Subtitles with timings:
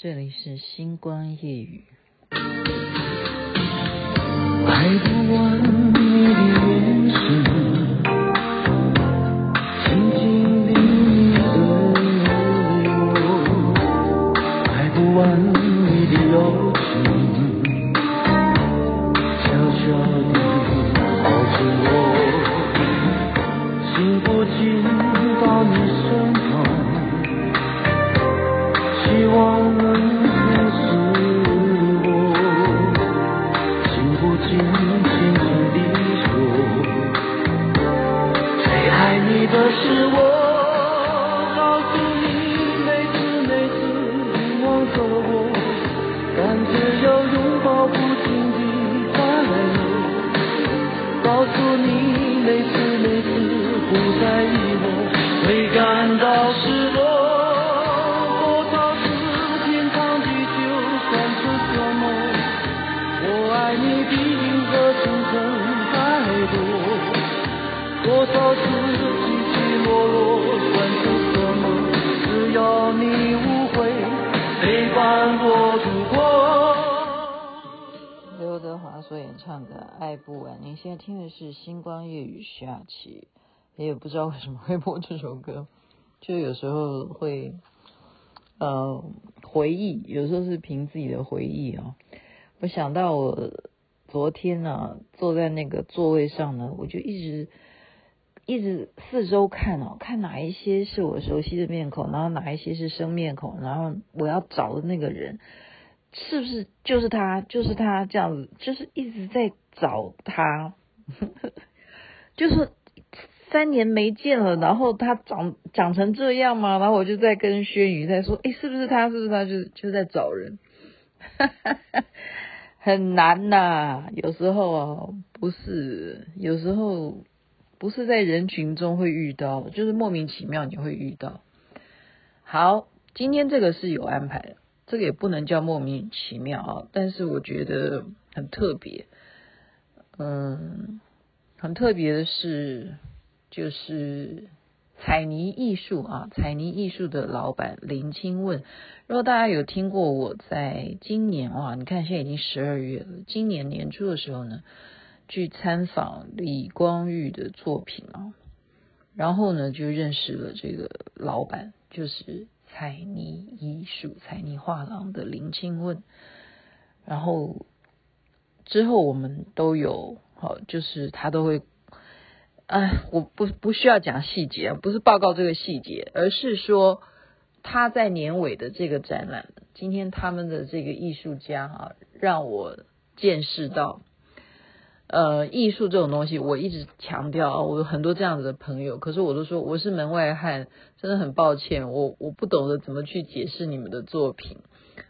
[0.00, 1.82] 这里是星光夜雨。
[2.30, 2.38] 爱
[5.02, 5.67] 不完
[41.96, 42.27] you.
[79.38, 83.26] 唱的爱不完，您现在听的是星光夜雨下期，
[83.76, 85.66] 也不知道为什么会播这首歌，
[86.20, 87.54] 就有时候会
[88.58, 89.02] 呃
[89.42, 91.96] 回忆，有时候是凭自己的回忆啊。
[92.60, 93.50] 我想到我
[94.08, 97.48] 昨天呢、坐在那个座位上呢，我就一直
[98.44, 105.38] 一直四周看哦，看哪一些是我熟悉的面孔，然后哪一些是生面孔，然后我要找的那个人。
[106.12, 107.40] 是不是就是他？
[107.42, 110.74] 就是他这样子，就是一直在找他，
[112.36, 112.70] 就是
[113.50, 116.78] 三年没见了，然后他长长成这样吗？
[116.78, 119.08] 然后我就在跟轩宇在说，哎，是不是他？
[119.10, 119.44] 是不是他？
[119.44, 120.58] 就就在找人，
[122.78, 124.08] 很难呐。
[124.14, 127.18] 有时候啊，不是，有时候
[127.78, 131.40] 不是在人群中会遇到，就是莫名其妙你会遇到。
[132.44, 134.56] 好，今天这个是有安排的。
[134.90, 139.04] 这个也不能叫莫名其妙啊，但是我觉得很特别。
[140.18, 141.00] 嗯，
[141.58, 142.94] 很特别的是，
[143.50, 144.48] 就是
[144.98, 148.64] 彩泥艺术啊，彩泥艺术的老板林清问。
[149.06, 154.62] 如果大家有听过我在今年哇，你看现在已经十二月了，今年年初的时候呢，
[155.28, 158.32] 去参访李光裕的作品啊，
[159.14, 162.46] 然后呢就认识了这个老板，就是。
[162.70, 166.02] 彩泥艺术、才女画廊的林清问，
[167.04, 167.66] 然后
[168.64, 171.62] 之后我们都有好，就是他都会，
[172.66, 177.02] 哎，我不不需要讲细节，不是报告这个细节，而是说
[177.62, 182.78] 他在年尾的这个展览，今天他们的这个艺术家啊，让我
[183.16, 184.02] 见识到。
[185.10, 194.58] 呃，艺术这种东西，我一直强调啊，我有很多这样子的朋友，可是我都说我是门外汉，真的很抱歉，我我不懂得怎么去解释你们的作品。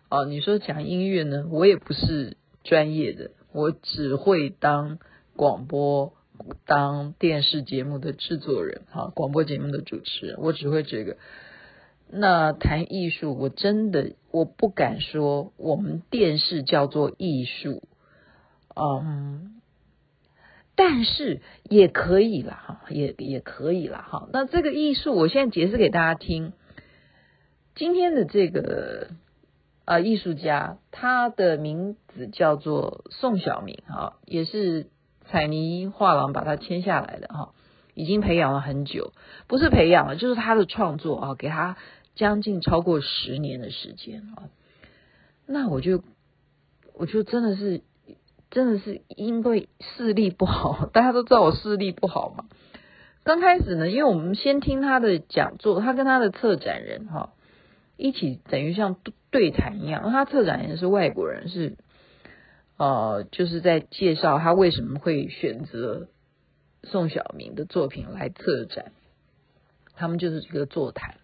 [0.09, 5.01] 哦，你说讲音乐呢，我也不是专业的，我只会当
[5.35, 6.13] 广播、
[6.65, 11.17] 当电视节目的制作人，哈，广播节目的主持人，我只会这个。
[12.09, 17.83] 那谈艺术，我真的我不敢说我们电视叫做艺术，
[18.77, 19.57] 嗯。
[20.81, 24.29] 但是也可以了哈，也也可以了哈。
[24.33, 26.53] 那这个艺术，我现在解释给大家听。
[27.75, 29.09] 今天的这个
[29.85, 34.87] 啊艺术家，他的名字叫做宋晓明哈，也是
[35.29, 37.55] 彩泥画廊把他签下来的哈，
[37.95, 39.13] 已经培养了很久，
[39.49, 41.77] 不是培养了，就是他的创作啊，给他
[42.15, 44.47] 将近超过十年的时间啊。
[45.45, 46.05] 那我就
[46.95, 47.83] 我就真的是。
[48.51, 52.47] 真的是因为视力不好， 大家都知道我视力不好嘛。
[53.23, 57.35] 刚开始呢，因为我们先听他的讲座，他跟他的策展人哈
[57.99, 58.97] 一起等于像
[59.31, 60.11] 对谈一样。
[60.11, 61.77] 他策展人是外国人，是
[62.79, 66.09] 呃就是在介绍他为什么会选择
[66.85, 68.93] 宋晓明的作品来策展。
[69.95, 71.17] 他们就是这个座谈，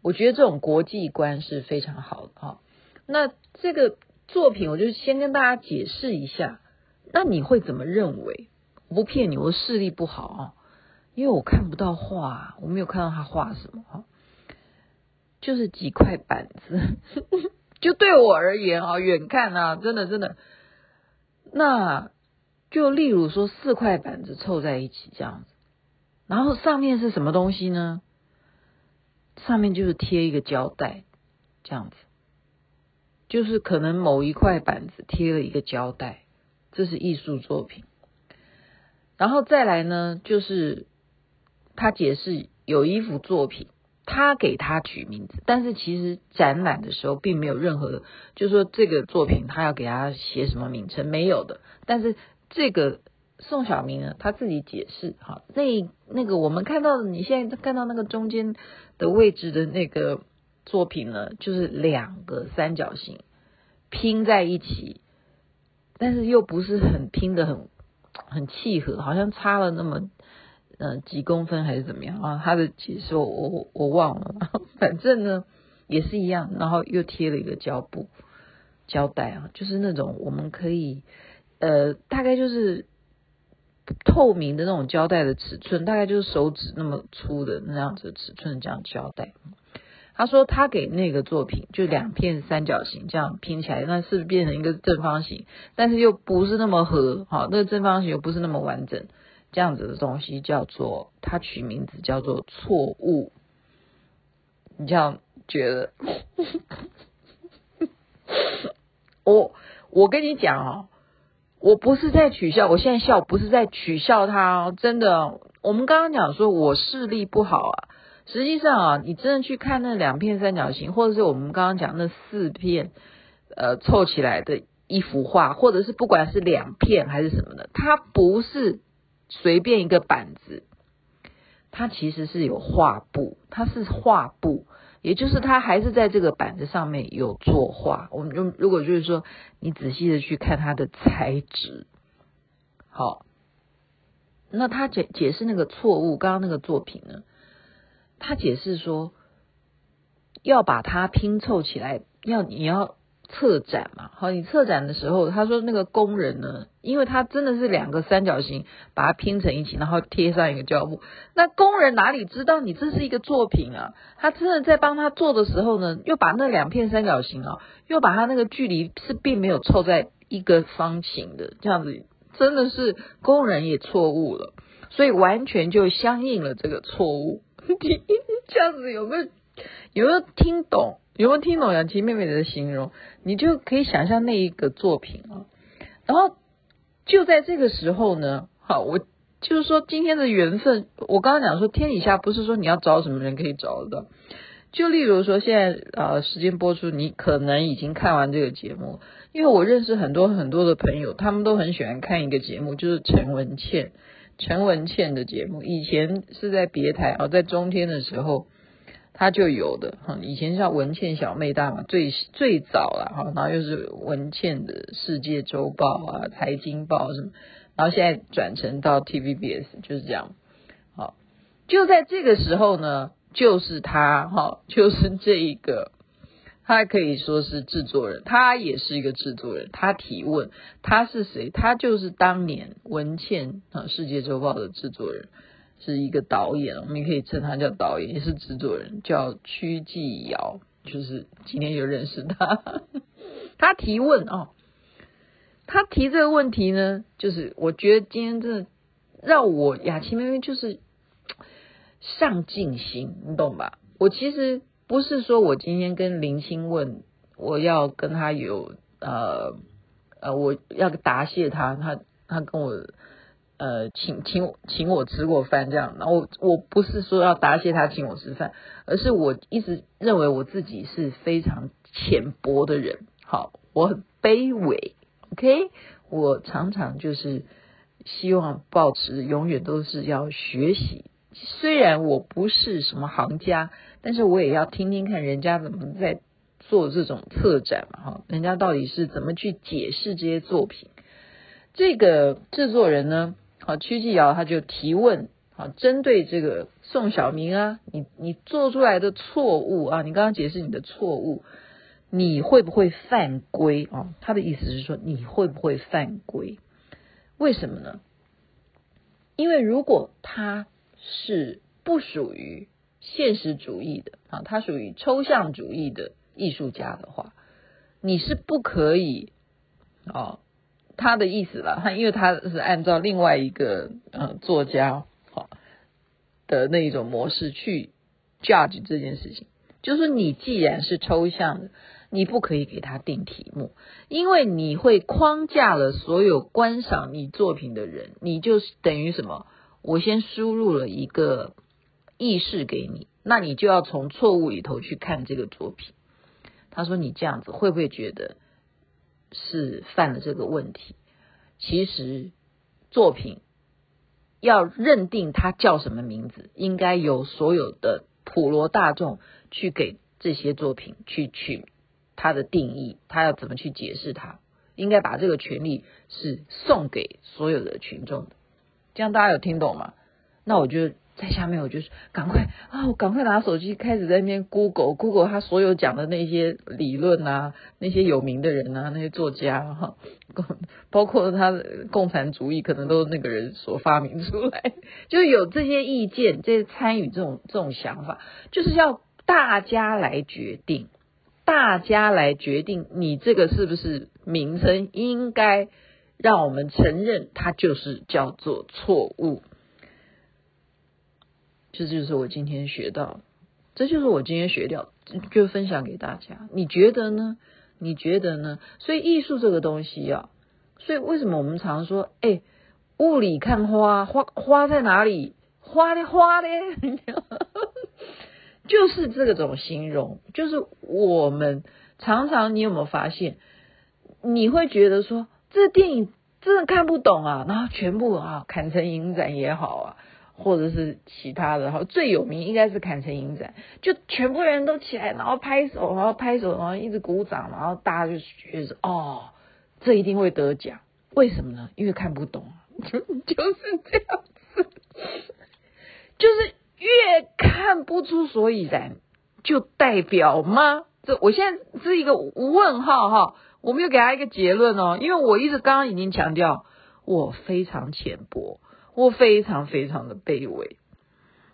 [0.00, 2.60] 我觉得这种国际观是非常好的哈。
[3.06, 3.30] 那
[3.60, 3.96] 这个。
[4.32, 6.60] 作品，我就先跟大家解释一下。
[7.12, 8.48] 那你会怎么认为？
[8.88, 10.54] 我不骗你，我视力不好啊，
[11.14, 14.04] 因为我看不到画，我没有看到他画什么哈，
[15.40, 16.98] 就是几块板子。
[17.80, 20.36] 就对我而言啊，远看啊，真的真的，
[21.52, 22.10] 那
[22.70, 25.54] 就例如说四块板子凑在一起这样子，
[26.26, 28.00] 然后上面是什么东西呢？
[29.46, 31.04] 上面就是贴一个胶带
[31.64, 31.96] 这样子。
[33.32, 36.18] 就是可能某一块板子贴了一个胶带，
[36.70, 37.84] 这是艺术作品。
[39.16, 40.84] 然后再来呢，就是
[41.74, 43.68] 他解释有一幅作品，
[44.04, 48.02] 他给他取名字，但是其实展览的时候并没有任何，
[48.34, 51.62] 就说这个作品他要给他写什么名称没有的。
[51.86, 52.16] 但是
[52.50, 53.00] 这个
[53.38, 58.54] 宋晓明呢，他自己解释哈，那那个我们看到的，你现在看到那个中间
[58.98, 60.20] 的位置的那个
[60.64, 63.20] 作品呢，就是两个三角形
[63.90, 65.00] 拼在一起，
[65.98, 67.68] 但是又不是很拼的很。
[68.28, 70.10] 很契合，好像差了那么
[70.76, 72.42] 呃几公分还是怎么样啊？
[72.44, 74.34] 他的解说我我我忘了，
[74.78, 75.44] 反正呢
[75.86, 78.08] 也是一样，然后又贴了一个胶布
[78.86, 81.02] 胶带啊，就是那种我们可以
[81.58, 82.84] 呃大概就是
[84.04, 89.32] 透明的那种胶带的尺寸，大概就是手指那么粗的那样子尺寸这样胶带。
[90.22, 95.46] 他说他给那个作品就两片三角形这样拼起来，那是不是变成一个正方形？
[95.74, 99.08] 但是又不是那么合，好，那个正方形又不是那么完整，
[99.50, 103.32] 这样子的东西叫做他取名字叫做错误。
[104.76, 105.90] 你这样觉得？
[109.24, 109.52] 我
[109.90, 110.86] 我跟你讲哦，
[111.58, 115.40] 我不是在取笑，我现在笑不是在取笑他哦，真的。
[115.62, 117.88] 我们刚刚讲说我视力不好啊。
[118.32, 122.92] 实际上啊，你真的去看那两片三角形，或者是我们刚刚讲那四片，
[123.54, 128.80] 呃，凑起来的一幅画，或者是不管是两片还是什么的，它不是
[129.28, 130.62] 随便一个板子，
[131.70, 134.66] 它其实是有画布，它是画布，
[135.02, 138.08] 也就是它还是在这个板子上面有作画。
[138.12, 139.24] 我们就如果就是说，
[139.60, 141.86] 你仔细的去看它的材质，
[142.88, 143.26] 好，
[144.50, 147.24] 那他解解释那个错误，刚刚那个作品呢？
[148.22, 149.12] 他解释说，
[150.42, 152.94] 要把它拼凑起来，要你要
[153.28, 154.10] 策展嘛。
[154.14, 158.64] 好，你策展的时候，他说那个工人呢，因为他真的是两个三角形
[158.94, 161.00] 把它拼成一起，然后贴上一个胶布。
[161.34, 163.94] 那工人哪里知道你这是一个作品啊？
[164.18, 172.04] 他真的在帮他做的时候呢，又把那两片三角形啊，又把它那个距离是并没有凑在一个方形的这样子，
[172.38, 174.52] 真的是工人也错误了，
[174.90, 177.42] 所以完全就相应了这个错误。
[178.48, 179.24] 这样子有没有
[179.92, 180.98] 有没有听懂？
[181.16, 182.90] 有没有听懂杨琪妹妹的形容？
[183.22, 185.44] 你就可以想象那一个作品啊。
[186.06, 186.36] 然后
[187.04, 188.98] 就在这个时候呢，好，我
[189.40, 194.06] 就是说今天的缘分，我刚刚讲说天底下不是说你要找什么人可以找得到。
[194.72, 199.00] 就例如说现在呃时间播出，你可能已经看完这个节目，
[199.32, 203.92] 因为我认识很多很多的朋友，他们都很喜欢看一个节目，就是陈文茜。
[204.44, 208.48] 陈文茜的节目以前是在别台啊，在中天的时候
[209.14, 210.18] 他就有的哈。
[210.20, 217.30] 以前叫文茜小妹大嘛，最最早了哈，然后又是文茜的世界周报啊、财经报什么，
[217.76, 220.34] 然后现在转成到 TVBS 就是这样。
[220.96, 221.14] 好，
[221.68, 225.92] 就在这个时候呢，就是他哈，就是这一个。
[226.64, 229.68] 他可以说是制作人，他也是一个制作人。
[229.72, 230.50] 他提问，
[230.80, 231.50] 他是谁？
[231.50, 235.28] 他就是当年文茜啊《世界周报》的制作人，
[235.80, 240.60] 是一个导演，我们也可以称他叫导演，也是制作人，叫屈继尧。
[240.84, 242.62] 就是今天就认识他，
[243.58, 244.50] 他提问哦，
[245.66, 248.66] 他提这个问题呢，就是我觉得今天真的
[249.20, 250.78] 让我雅琪妹妹就是
[252.00, 253.78] 上进心，你懂吧？
[253.98, 254.62] 我其实。
[254.92, 257.02] 不是说我今天跟林清问，
[257.38, 259.56] 我要跟他有呃
[260.20, 262.72] 呃，我要答谢他，他他跟我
[263.56, 268.52] 呃请请请我吃过饭这样，然后我我不是说要答谢他请我吃饭，
[268.84, 274.94] 而是我一直认为我自己是非常浅薄的人，好，我很卑微
[275.30, 275.70] ，OK，
[276.10, 277.46] 我常常就是
[278.04, 281.06] 希望保持永远都是要学习。
[281.34, 283.70] 虽然我不是什么行家，
[284.02, 286.20] 但是我也要听听看人家怎么在
[286.58, 290.88] 做这种策展嘛，哈，人家到底是怎么去解释这些作品。
[291.74, 301.44] 这个制作人呢，好，屈继尧他就提问，好，针对这个宋晓明啊，你你做出来的错误啊，你刚刚解释你的错误，
[302.10, 304.14] 你会不会犯规啊？
[304.20, 306.58] 他的意思是说，你会不会犯规？
[307.38, 308.00] 为什么呢？
[309.36, 310.66] 因为如果他
[310.98, 312.68] 是不属于
[313.04, 317.34] 现实主义的啊，他属于抽象主义的艺术家的话，
[318.00, 319.32] 你是不可以
[320.06, 320.38] 哦，
[320.96, 325.50] 他的意思了，他因为他是按照另外一个呃作家好
[326.46, 327.90] 的那一种模式去
[328.40, 329.48] judge 这件事情，
[329.82, 331.70] 就是你既然是抽象的，
[332.08, 333.72] 你不可以给他定题目，
[334.08, 339.46] 因为你会框架了所有观赏你作品的人，你就是等于什么？
[339.82, 341.54] 我先输入了一个
[342.22, 345.92] 意识给你，那你就要从错误里头去看这个作品。
[346.70, 348.36] 他说：“你这样子会不会觉得
[349.32, 350.94] 是犯了这个问题？
[351.58, 352.30] 其实
[352.92, 353.40] 作品
[354.38, 359.18] 要认定它叫什么名字，应该由所有的普罗大众
[359.50, 361.66] 去给这些作品去取
[362.14, 364.38] 它的定义，他要怎么去解释它？
[364.76, 368.36] 应该把这个权利是送给所有的群众的。
[368.94, 369.94] 这样大家有听懂吗？
[370.44, 372.86] 那我就。”在下面，我就是赶快啊！
[372.88, 379.94] 我赶快拿手机开始在那边 Google Google 他所有讲的那些理论啊，那些有名的人啊，那些作家哈，
[380.90, 384.72] 包括他的共产主义，可能都是那个人所发明出来，
[385.08, 388.18] 就有这些意见，这些参与这种这种想法，
[388.50, 390.88] 就是要大家来决定，
[391.44, 395.68] 大家来决定你这个是不是名称，应该
[396.16, 399.42] 让我们承认它就是叫做错误。
[401.72, 403.20] 这就是我今天学到，
[403.74, 404.90] 这就是我今天学到，
[405.30, 406.48] 就分享给大家。
[406.52, 407.38] 你觉得呢？
[407.78, 408.58] 你觉得呢？
[408.78, 410.28] 所以艺术这个东西啊，
[410.78, 412.42] 所以为什么我们常说，哎，
[412.98, 415.34] 雾里看花，花花在哪里？
[415.60, 416.48] 花的花呢？
[418.68, 421.64] 就是这个种形容，就是我们
[421.98, 423.36] 常常，你有没有发现？
[424.22, 426.12] 你会觉得说，这电影
[426.42, 429.96] 真的看不懂啊，然后全部啊，砍成影展也好啊。
[430.34, 439.30] 或者是其他的哈，最有名应该是坎城影展，就全部人都起来，然后拍手，然后拍手，然后一直鼓掌，然后大家就觉得哦，
[439.80, 440.80] 这一定会得奖。
[441.14, 441.68] 为什么呢？
[441.76, 442.52] 因为看不懂，
[442.84, 444.24] 就 就是这样
[444.54, 444.66] 子，
[446.18, 448.96] 就是越看不出所以然，
[449.44, 450.84] 就代表吗？
[451.02, 456.64] 这我现在是一个问号哈，我没有给他一个结论哦，因为我一直刚刚已经强调，
[457.04, 458.60] 我非常浅薄。
[458.94, 460.76] 我非常非常的卑微，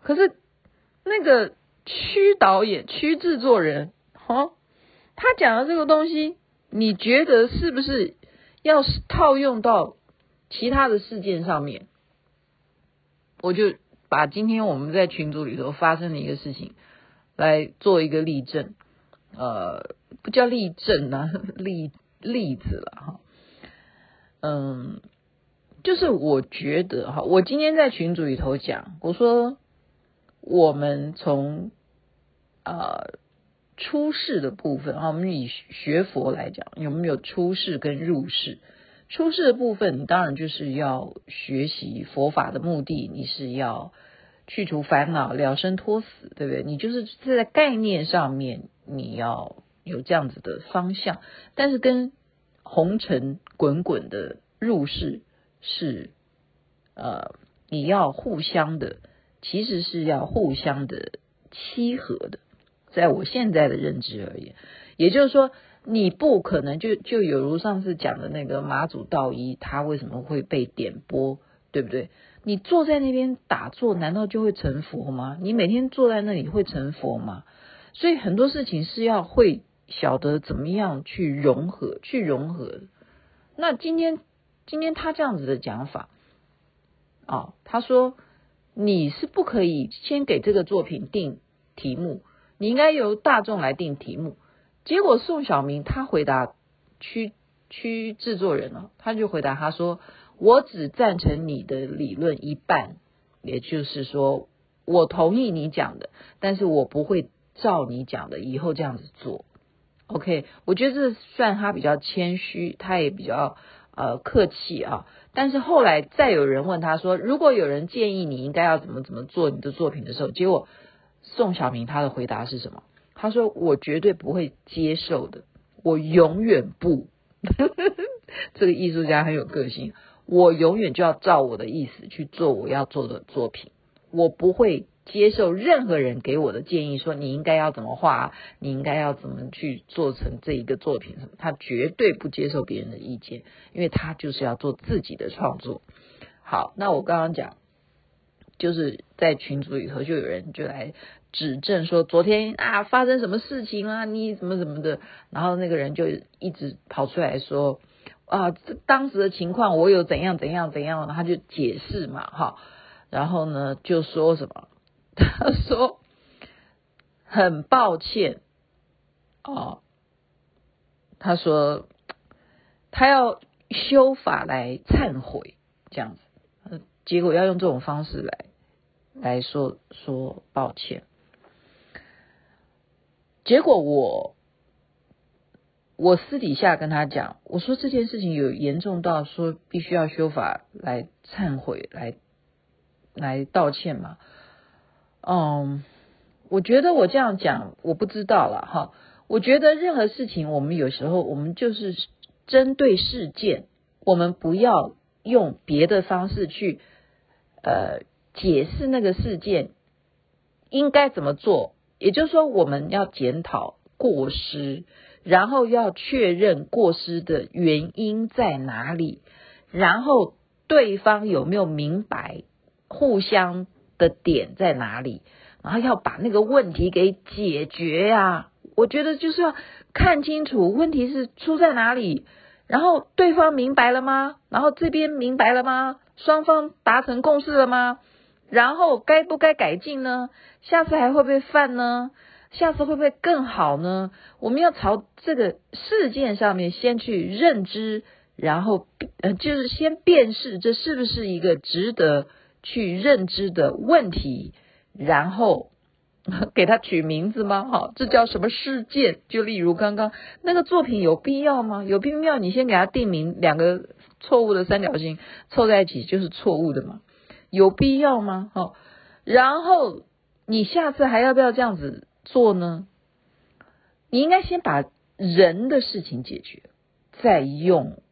[0.02, 0.33] 可是
[1.04, 1.54] 那个
[1.87, 4.50] 区导演、区制作人，哈，
[5.14, 6.37] 他讲的这个东西，
[6.68, 8.14] 你觉得是不是
[8.62, 9.97] 要套用到
[10.50, 11.87] 其他的事件上面？
[13.40, 13.75] 我就
[14.09, 16.75] 把今天我们在群组里头发生的一个事情
[17.37, 18.75] 来做一个例证，
[19.37, 23.21] 呃，不叫例证啊， 例例子了哈，
[24.40, 25.00] 嗯。
[25.85, 29.56] 就是我觉得哈，我今天在群组里头讲，我说
[30.40, 31.70] 我们从
[32.64, 33.14] 呃
[33.76, 38.58] 出世的部分哈，我们以学佛来讲，有没有出世跟入世？
[39.08, 43.92] 出世的部分，当然就是要学习佛法的目的，你是要
[44.47, 46.62] 去除烦恼、了生脱死，对不对？
[46.62, 51.20] 你就是在概念上面你要有这样子的方向，
[51.54, 52.12] 但是跟
[52.62, 55.20] 红尘滚滚的入世。
[55.60, 56.10] 是，
[56.94, 57.34] 呃，
[57.68, 58.96] 你要互相的，
[59.42, 61.12] 其实是要互相的
[61.50, 62.38] 契合的。
[62.92, 64.54] 在我现在的认知而言，
[64.96, 65.50] 也就是说，
[65.84, 71.38] 你不可能就就有如上次讲的那个马祖道一，他为什么会被点拨，
[71.70, 72.10] 对不对？
[72.44, 75.36] 你坐在那边打坐，难道就会成佛吗？
[75.40, 77.44] 你每天坐在那里会成佛吗？
[77.92, 82.80] 所以很多事情是要会晓得怎么样去融合，去融合。
[83.56, 84.20] 那今天。
[84.68, 86.10] 今天他这样子的讲法，
[87.26, 88.18] 哦，他说
[88.75, 91.40] 你是不可以先给这个作品定
[91.75, 92.20] 题目，
[92.58, 94.37] 你应该由大众来定题目。
[94.84, 96.52] 结果宋晓明他回答
[97.00, 97.32] 区
[97.70, 100.00] 区制作人了，他就回答他说
[100.37, 102.96] ：“我只赞成你的理论一半，
[103.40, 104.50] 也就是说，
[104.84, 106.10] 我同意你讲的，
[106.40, 109.46] 但是我不会照你讲的以后这样子做。
[110.08, 113.56] ”OK，我觉得这算他比较谦虚，他也比较。
[113.98, 120.68] 呃，客气啊，但是后来再有人问他说，如果有人建议你应该要怎么怎么做你的作品的时候，结果
[121.22, 122.84] 宋晓明他的回答是什么？
[123.16, 125.42] 他说：“我绝对不会接受的，
[125.82, 127.08] 我永远不。
[128.54, 129.92] ”这个艺术家很有个性，
[130.26, 133.72] 我永远就要照我的意思去做我要做的作品，
[134.12, 134.86] 我不会。
[135.10, 145.80] 接受任何人给我的建议，说你应该要怎么画，你应该要怎么去做成这一个作品什么，他绝对不接受别人的意见，因为他就是要做自己的创作。
[146.42, 147.56] 好，那我刚刚讲，
[148.58, 150.92] 就是在群组里头就有人就来
[151.32, 155.00] 指证说，昨天啊发生什么事情啊，你怎么怎么的，
[155.30, 156.06] 然后那个人就
[156.38, 157.80] 一直跑出来说
[158.26, 162.56] 啊，这当时的情况我有怎样怎样怎样，他就解释嘛，哈，
[163.10, 164.68] 然后呢就说什么。
[165.18, 166.00] 他说
[167.26, 168.40] ：“很抱歉，
[169.42, 169.80] 哦，
[171.18, 171.88] 他说
[172.90, 175.56] 他要修法来忏悔，
[175.90, 176.16] 这样
[176.70, 178.44] 子，结果要用这种方式来
[179.14, 181.02] 来说说抱歉。
[183.44, 184.37] 结果我
[185.96, 192.14] 我私底下跟他讲，我说这件事情有严重到说必须要修法来忏悔，来
[193.14, 194.18] 来道歉嘛？
[195.20, 195.84] 嗯，
[196.48, 198.92] 我觉得我这样讲，我不知道了哈。
[199.26, 201.94] 我觉得任何事情，我们有时候我们就是
[202.46, 203.66] 针对事件，
[204.04, 206.80] 我们不要用别的方式去
[207.62, 208.00] 呃
[208.34, 209.70] 解释那个事件
[210.70, 211.75] 应该怎么做。
[211.98, 214.84] 也就是说，我们要检讨过失，
[215.25, 219.20] 然后要确认过失的原因在哪里，
[219.70, 220.34] 然后
[220.68, 222.44] 对方有没有明白
[222.87, 223.66] 互相
[223.98, 225.22] 的点在哪里，
[225.62, 228.48] 然后要把那个问题给解决呀。
[228.76, 229.54] 我觉得就是要
[229.92, 232.24] 看清楚问题是出在哪里，
[232.68, 234.36] 然后对方明白了吗？
[234.48, 235.96] 然后这边明白了吗？
[236.16, 237.98] 双方达成共识了吗？
[238.50, 240.30] 然后该不该改进呢？
[240.62, 242.12] 下次还会不会犯呢？
[242.50, 244.10] 下次会不会更好呢？
[244.40, 248.04] 我们要朝这个事件上面先去认知，
[248.36, 248.86] 然后
[249.20, 252.28] 呃，就是先辨识这是不是一个值得
[252.72, 254.52] 去认知的问题，
[254.92, 255.70] 然后。
[256.54, 257.66] 给他取名字吗？
[257.70, 259.20] 好，这叫什么事件？
[259.28, 261.84] 就例如刚刚那个作品有必要吗？
[261.84, 263.88] 有必要你先给他定名，两个
[264.20, 267.00] 错误的三角形凑在一起就是错误的吗？
[267.48, 268.50] 有必要吗？
[268.52, 268.75] 好，
[269.25, 270.02] 然后
[270.44, 272.87] 你下次还要不要这样子做呢？
[274.10, 274.84] 你应该先把
[275.16, 276.64] 人的事情解决，
[277.22, 278.02] 再用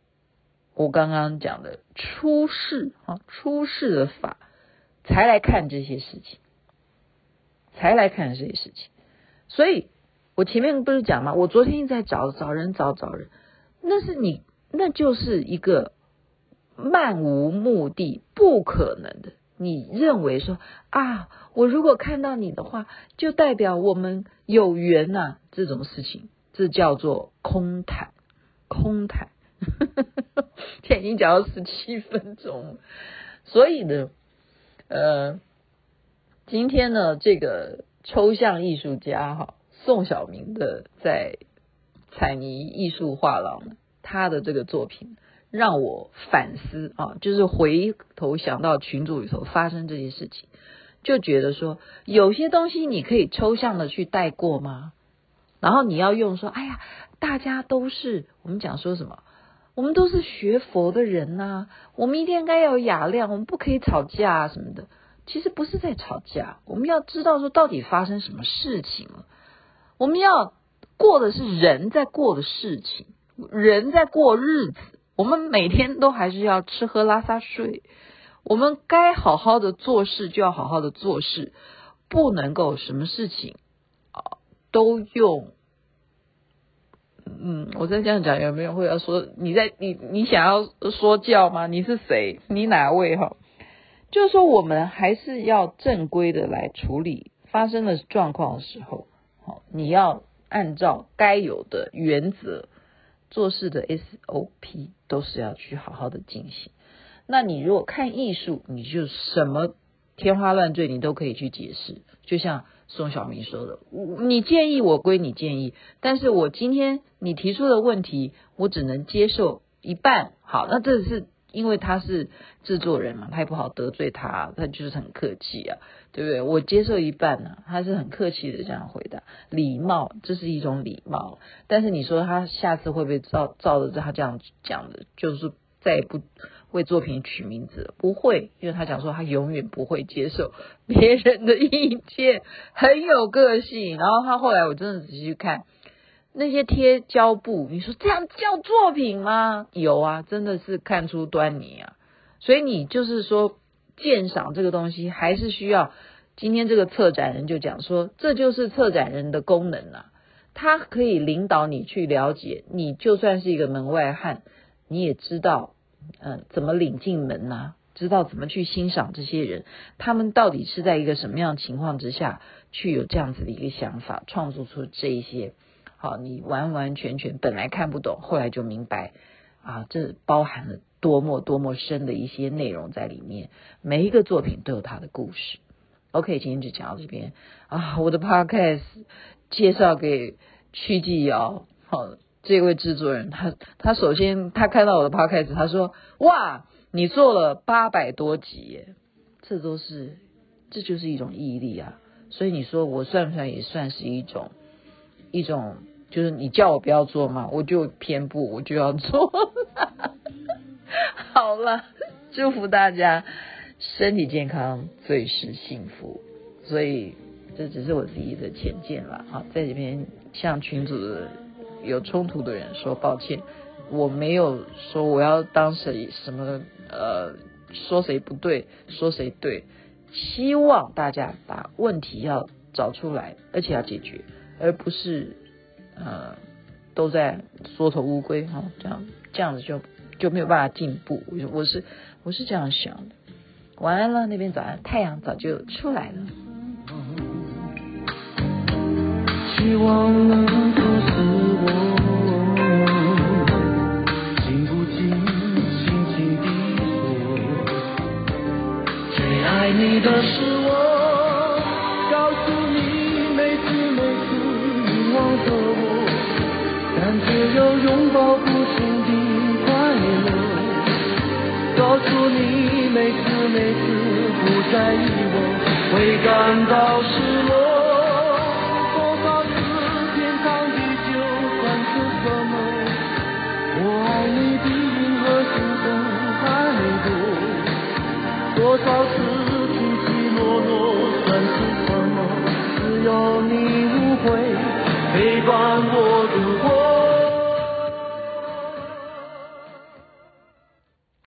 [0.74, 4.38] 我刚刚讲的出世啊出世的法，
[5.06, 6.38] 才来看这些事情。
[7.78, 8.88] 才来看这些事情，
[9.48, 9.88] 所以
[10.34, 11.34] 我前面不是讲吗？
[11.34, 13.28] 我昨天一直在找找人，找找人，
[13.82, 14.40] 那是你，
[14.72, 15.92] 那就是一个
[16.74, 19.34] 漫无目的、不可能的。
[19.58, 22.86] 你认为说啊，我如果看到你的话，
[23.18, 28.14] 就代表我们有缘呐、啊，这种事情，这叫做空谈，
[28.68, 29.28] 空谈。
[30.82, 32.78] 现在已经讲到十七分钟，
[33.44, 34.08] 所以呢，
[34.88, 35.40] 呃。
[36.48, 41.38] 今天呢，这个抽象艺术家哈宋晓明的在
[42.12, 45.16] 彩泥艺术画廊，他的这个作品
[45.50, 50.48] 让我反思啊，就是回头想到群组里头发生这些事情，
[51.02, 54.92] 就觉得说有些东西你可以抽象的去带过吗？
[55.58, 56.78] 然后你要用说，哎呀，
[57.18, 59.24] 大家都是我们讲说什么？
[59.76, 64.88] 我们都是学佛的人呐、我们一天该要有雅量，我们不可以吵架啊什么的。
[65.26, 69.26] 其实不是在吵架，我们要知道说到底发生什么事情了。
[69.98, 70.54] 我们要
[70.96, 73.06] 过的是人在过的事情，
[73.50, 74.78] 人在过日子。
[75.14, 77.82] 我们每天都还是要吃喝拉撒睡，
[78.44, 81.52] 我们该好好的做事就要好好的做事，
[82.08, 83.56] 不能够什么事情
[84.12, 84.38] 啊
[84.70, 85.52] 都用。
[87.26, 91.66] 嗯，我在这样讲，有没有会要说你在你你想要说教吗？
[91.66, 92.40] 你是谁？
[92.48, 93.36] 你哪位哈？
[94.10, 99.08] 就是说，我们还是要正规的来处理发生的状况的时候，
[99.44, 102.68] 好，你要按照该有的原则
[103.30, 106.70] 做事的 SOP 都是要去好好的进行。
[107.26, 109.74] 那你如果看艺术，你就什么
[110.16, 112.02] 天花乱坠你都可以去解释。
[112.24, 120.32] 就像宋晓明说的，你建议我归你建议，但是我今天你提出的问题，我只能接受一半。
[120.42, 121.26] 好，那这是。
[121.52, 122.28] 因为他是
[122.64, 125.78] 制作人嘛，他也不好得罪他，他就是很客气啊，
[126.12, 126.42] 对不对？
[126.42, 131.38] 我接受一半呢、他是很客气的这样回答，礼貌，这是一种礼貌。
[131.66, 136.20] 但是你说他下次会不会照照着他这样讲的，就是再也不
[136.76, 137.94] 为作品取名字？
[137.98, 140.52] 不会，因为他讲说他永远不会接受
[140.86, 143.96] 别人的意见，很有个性。
[143.96, 145.64] 然后他后来我真的仔细去看。
[146.38, 149.68] 那些贴胶布，你说这样叫作品吗？
[149.72, 151.94] 有啊，真的是看出端倪啊。
[152.40, 153.56] 所以你就是说
[153.96, 155.92] 鉴赏这个东西，还是需要
[156.36, 160.06] 今天这个策展人就讲说，这就是策展人的功能啊。
[160.52, 164.42] 他可以领导你去了解，你就算是一个门外汉，
[164.88, 165.74] 你也知道，
[166.20, 167.74] 嗯，怎么领进门呐？
[167.94, 169.64] 知道怎么去欣赏这些人，
[169.96, 175.54] 他们到底是在一个什么样的情况之下去有这样子的一个想法，创作出这一些。
[175.96, 179.12] 好，你完完全全本来看不懂，后来就明白
[179.62, 183.48] 啊，这包含了多么多么深的一些内容在里面。
[183.80, 185.58] 每一个作品都有它的故事。
[186.10, 187.32] OK，今天就讲到这边
[187.68, 188.82] 啊，我的 Podcast
[189.48, 190.34] 介绍给
[190.74, 191.66] 曲继尧。
[191.86, 192.08] 好，
[192.46, 198.94] 这位制作人，他他首先他看到我的 podcast，他说：“哇，你做了八百多集耶，
[199.42, 200.16] 这都是
[200.70, 201.98] 这就是一种毅力啊。”
[202.30, 204.50] 所以你说我算不算也算是一种
[205.32, 205.76] 一种，
[206.10, 209.32] 就是你叫我不要做嘛，我就偏不，我就要做。
[211.34, 211.84] 好了，
[212.32, 213.24] 祝福大家
[213.78, 216.20] 身体健康，最是幸福。
[216.64, 217.14] 所以
[217.56, 220.94] 这只是我自己的浅见了啊，在这边向群主。
[221.82, 223.40] 有冲突的人说抱歉，
[223.90, 227.34] 我没有说我要当谁什么呃，
[227.72, 229.64] 说谁不对，说谁对，
[230.12, 234.22] 希望大家把问题要找出来，而且要解决，
[234.60, 235.36] 而不是
[235.96, 236.36] 呃
[236.94, 237.40] 都在
[237.76, 239.80] 缩头乌龟哈，这样这样子就
[240.18, 241.22] 就没有办法进步。
[241.52, 241.84] 我是
[242.22, 243.14] 我是这样想的。
[243.78, 246.45] 晚安了，那边早安，太阳早就出来了。
[249.66, 251.10] 希望能不是
[251.60, 251.66] 我，
[254.46, 254.96] 经不起
[255.82, 256.46] 轻轻的
[256.86, 257.10] 说，
[259.16, 260.30] 最爱你的是
[260.62, 260.70] 我，
[262.12, 262.44] 告诉
[262.76, 262.78] 你
[263.34, 264.38] 每次每次
[264.86, 265.82] 凝望着我，
[266.94, 269.10] 但只有拥抱不停的
[269.66, 269.66] 快
[269.98, 270.30] 乐，
[271.76, 272.38] 告诉你
[272.94, 273.18] 每次
[273.52, 273.82] 每次
[274.44, 274.96] 不在意
[275.34, 275.36] 我
[275.90, 276.30] 会感
[276.70, 277.10] 到失
[277.48, 277.65] 落。
[288.76, 289.14] 多少次
[289.72, 290.70] 起起落落
[291.24, 291.48] 算是
[291.86, 292.16] 什么？
[292.76, 293.52] 只有你
[293.86, 294.24] 无悔，
[295.14, 295.50] 陪伴
[295.94, 296.25] 我。